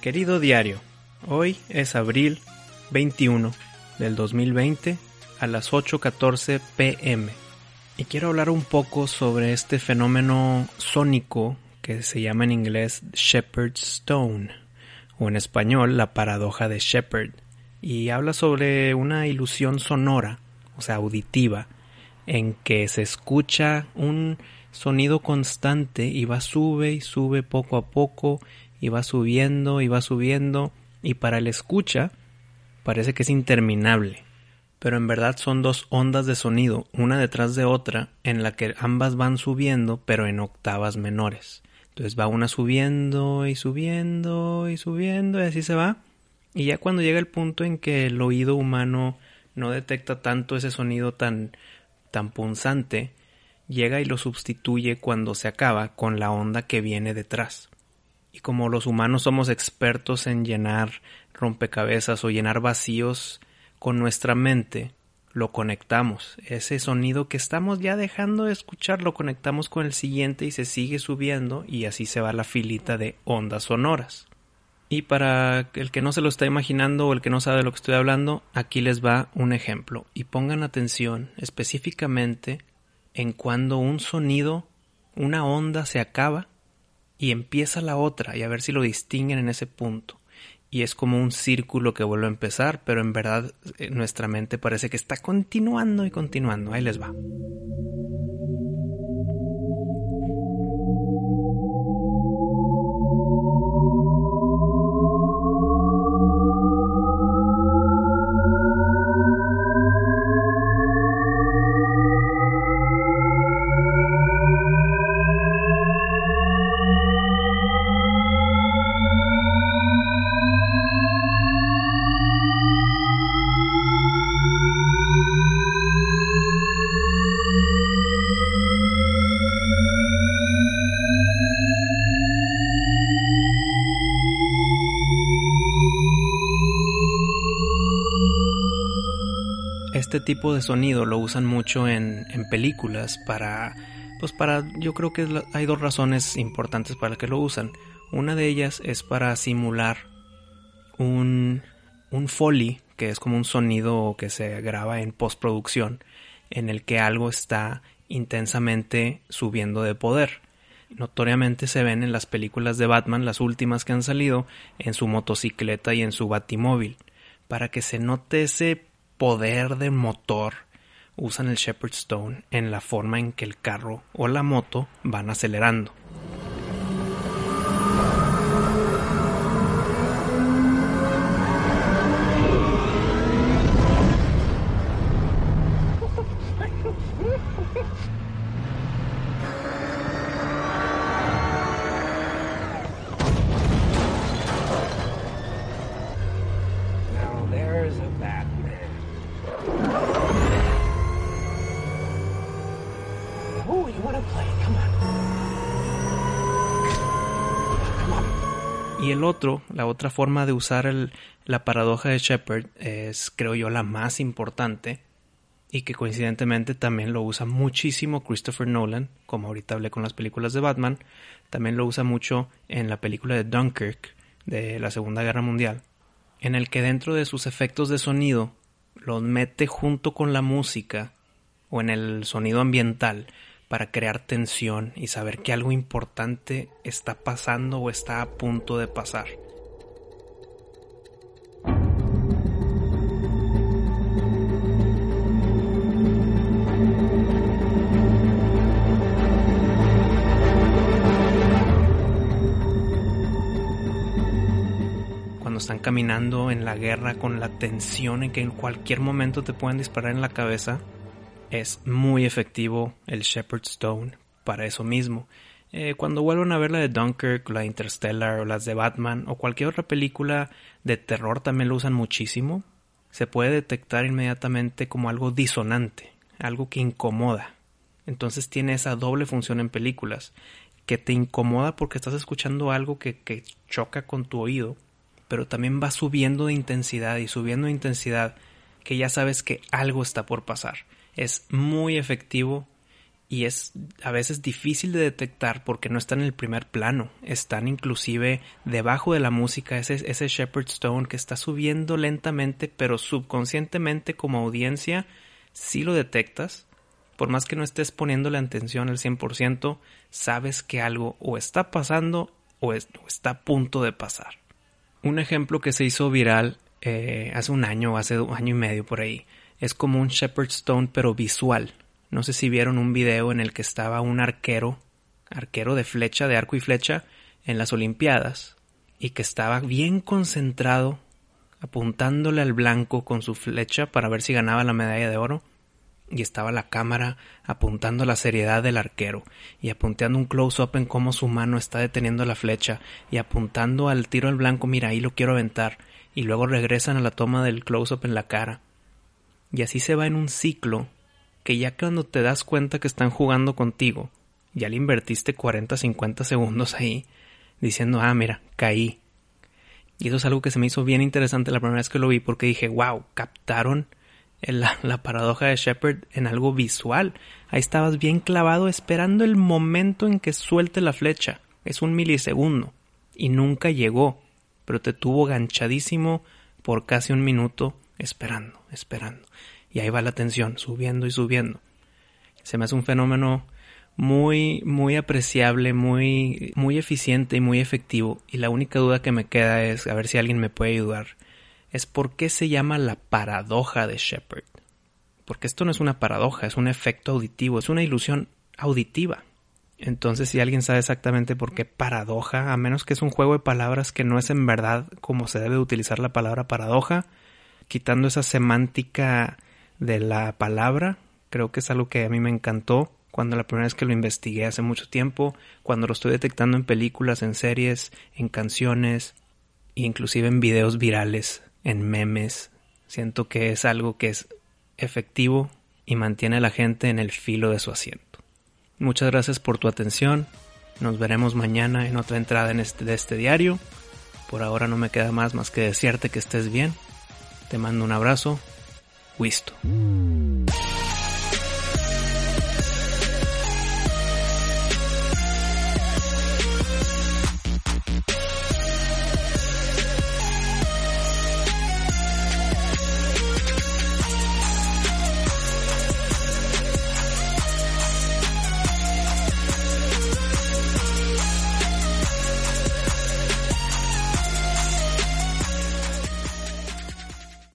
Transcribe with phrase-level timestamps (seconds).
[0.00, 0.78] Querido diario,
[1.26, 2.38] hoy es abril
[2.92, 3.52] 21
[3.98, 4.96] del 2020
[5.40, 7.32] a las 8.14 pm
[7.96, 13.82] y quiero hablar un poco sobre este fenómeno sónico que se llama en inglés Shepherd's
[13.82, 14.50] Stone
[15.18, 17.32] o en español la paradoja de Shepherd
[17.82, 20.38] y habla sobre una ilusión sonora,
[20.76, 21.66] o sea, auditiva,
[22.28, 24.38] en que se escucha un
[24.70, 28.38] sonido constante y va sube y sube poco a poco
[28.80, 32.12] y va subiendo y va subiendo y para el escucha
[32.82, 34.24] parece que es interminable.
[34.78, 38.74] Pero en verdad son dos ondas de sonido, una detrás de otra, en la que
[38.78, 41.62] ambas van subiendo, pero en octavas menores.
[41.90, 45.96] Entonces va una subiendo y subiendo y subiendo y así se va.
[46.54, 49.18] Y ya cuando llega el punto en que el oído humano
[49.56, 51.56] no detecta tanto ese sonido tan,
[52.12, 53.12] tan punzante,
[53.66, 57.68] llega y lo sustituye cuando se acaba con la onda que viene detrás.
[58.32, 61.02] Y como los humanos somos expertos en llenar
[61.34, 63.40] rompecabezas o llenar vacíos
[63.78, 64.92] con nuestra mente,
[65.32, 66.36] lo conectamos.
[66.46, 70.64] Ese sonido que estamos ya dejando de escuchar lo conectamos con el siguiente y se
[70.64, 74.26] sigue subiendo y así se va la filita de ondas sonoras.
[74.90, 77.62] Y para el que no se lo está imaginando o el que no sabe de
[77.62, 80.06] lo que estoy hablando, aquí les va un ejemplo.
[80.14, 82.58] Y pongan atención específicamente
[83.12, 84.66] en cuando un sonido,
[85.14, 86.48] una onda se acaba
[87.18, 90.18] y empieza la otra y a ver si lo distinguen en ese punto.
[90.70, 94.58] Y es como un círculo que vuelve a empezar, pero en verdad eh, nuestra mente
[94.58, 96.72] parece que está continuando y continuando.
[96.72, 97.12] Ahí les va.
[139.98, 143.74] Este tipo de sonido lo usan mucho en, películas para,
[144.20, 147.72] pues para, yo creo que hay dos razones importantes para que lo usan.
[148.12, 149.98] Una de ellas es para simular
[150.98, 151.62] un,
[152.10, 156.02] un foley, que es como un sonido que se graba en postproducción,
[156.50, 160.40] en el que algo está intensamente subiendo de poder.
[160.90, 164.46] Notoriamente se ven en las películas de Batman, las últimas que han salido,
[164.78, 166.96] en su motocicleta y en su batimóvil,
[167.46, 168.87] para que se note ese
[169.18, 170.54] poder de motor
[171.16, 175.28] usan el Shepherd Stone en la forma en que el carro o la moto van
[175.28, 175.92] acelerando.
[209.00, 210.92] Y el otro, la otra forma de usar
[211.44, 215.00] la paradoja de Shepard es, creo yo, la más importante
[215.70, 220.52] y que coincidentemente también lo usa muchísimo Christopher Nolan, como ahorita hablé con las películas
[220.52, 220.98] de Batman,
[221.50, 224.14] también lo usa mucho en la película de Dunkirk
[224.46, 225.82] de la Segunda Guerra Mundial,
[226.40, 228.52] en el que dentro de sus efectos de sonido
[228.94, 231.12] los mete junto con la música
[231.70, 233.26] o en el sonido ambiental
[233.68, 238.88] para crear tensión y saber que algo importante está pasando o está a punto de
[238.88, 239.26] pasar.
[255.40, 259.52] Cuando están caminando en la guerra con la tensión en que en cualquier momento te
[259.52, 260.80] pueden disparar en la cabeza,
[261.50, 264.12] es muy efectivo el Shepherd Stone
[264.44, 265.28] para eso mismo.
[265.72, 269.24] Eh, cuando vuelvan a ver la de Dunkirk, la de Interstellar o las de Batman
[269.28, 270.50] o cualquier otra película
[270.84, 272.62] de terror también lo usan muchísimo,
[273.10, 277.54] se puede detectar inmediatamente como algo disonante, algo que incomoda.
[278.06, 280.32] Entonces tiene esa doble función en películas,
[280.86, 284.76] que te incomoda porque estás escuchando algo que, que choca con tu oído,
[285.28, 288.36] pero también va subiendo de intensidad y subiendo de intensidad
[288.84, 290.78] que ya sabes que algo está por pasar
[291.24, 292.66] es muy efectivo
[293.28, 293.72] y es
[294.02, 299.12] a veces difícil de detectar porque no está en el primer plano, están inclusive debajo
[299.12, 305.06] de la música, ese, ese Shepherd Stone que está subiendo lentamente, pero subconscientemente como audiencia
[305.52, 306.66] si lo detectas,
[307.16, 309.78] por más que no estés poniéndole atención al 100%,
[310.08, 314.38] sabes que algo o está pasando o, está a punto de pasar.
[315.02, 318.86] Un ejemplo que se hizo viral eh, hace un año, hace un año y medio
[318.86, 319.26] por ahí,
[319.60, 321.72] es como un Shepherd Stone pero visual
[322.10, 324.78] no sé si vieron un video en el que estaba un arquero,
[325.30, 327.04] arquero de flecha, de arco y flecha,
[327.44, 328.56] en las Olimpiadas,
[328.98, 330.98] y que estaba bien concentrado,
[331.60, 335.42] apuntándole al blanco con su flecha para ver si ganaba la medalla de oro,
[336.10, 339.22] y estaba la cámara apuntando la seriedad del arquero,
[339.60, 342.80] y apuntando un close-up en cómo su mano está deteniendo la flecha,
[343.10, 345.76] y apuntando al tiro al blanco, mira, ahí lo quiero aventar,
[346.14, 348.62] y luego regresan a la toma del close-up en la cara.
[349.52, 350.88] Y así se va en un ciclo
[351.42, 354.10] que ya cuando te das cuenta que están jugando contigo,
[354.52, 357.06] ya le invertiste 40, 50 segundos ahí,
[357.60, 359.00] diciendo, ah, mira, caí.
[359.98, 362.08] Y eso es algo que se me hizo bien interesante la primera vez que lo
[362.08, 363.86] vi, porque dije, wow, captaron
[364.42, 367.14] la, la paradoja de Shepard en algo visual.
[367.48, 371.40] Ahí estabas bien clavado esperando el momento en que suelte la flecha.
[371.64, 372.72] Es un milisegundo.
[373.14, 374.22] Y nunca llegó,
[374.64, 376.22] pero te tuvo ganchadísimo
[376.62, 379.26] por casi un minuto esperando, esperando
[379.70, 381.60] y ahí va la tensión, subiendo y subiendo.
[382.42, 383.46] Se me hace un fenómeno
[383.96, 388.22] muy, muy apreciable, muy, muy eficiente y muy efectivo.
[388.28, 391.08] Y la única duda que me queda es, a ver si alguien me puede ayudar,
[391.70, 394.44] es por qué se llama la paradoja de Shepard.
[395.24, 399.24] Porque esto no es una paradoja, es un efecto auditivo, es una ilusión auditiva.
[399.76, 403.38] Entonces, si alguien sabe exactamente por qué paradoja, a menos que es un juego de
[403.40, 407.06] palabras que no es en verdad como se debe utilizar la palabra paradoja,
[407.68, 409.38] quitando esa semántica
[409.78, 410.98] de la palabra.
[411.30, 413.92] Creo que es algo que a mí me encantó cuando la primera vez que lo
[413.92, 419.14] investigué hace mucho tiempo, cuando lo estoy detectando en películas, en series, en canciones,
[419.76, 422.50] e inclusive en videos virales, en memes.
[422.86, 424.28] Siento que es algo que es
[424.76, 425.50] efectivo
[425.84, 428.20] y mantiene a la gente en el filo de su asiento.
[428.78, 430.26] Muchas gracias por tu atención.
[430.80, 433.58] Nos veremos mañana en otra entrada en este, de este diario.
[434.30, 436.72] Por ahora no me queda más más que desearte que estés bien.
[437.48, 438.38] Te mando un abrazo
[439.18, 439.52] Visto.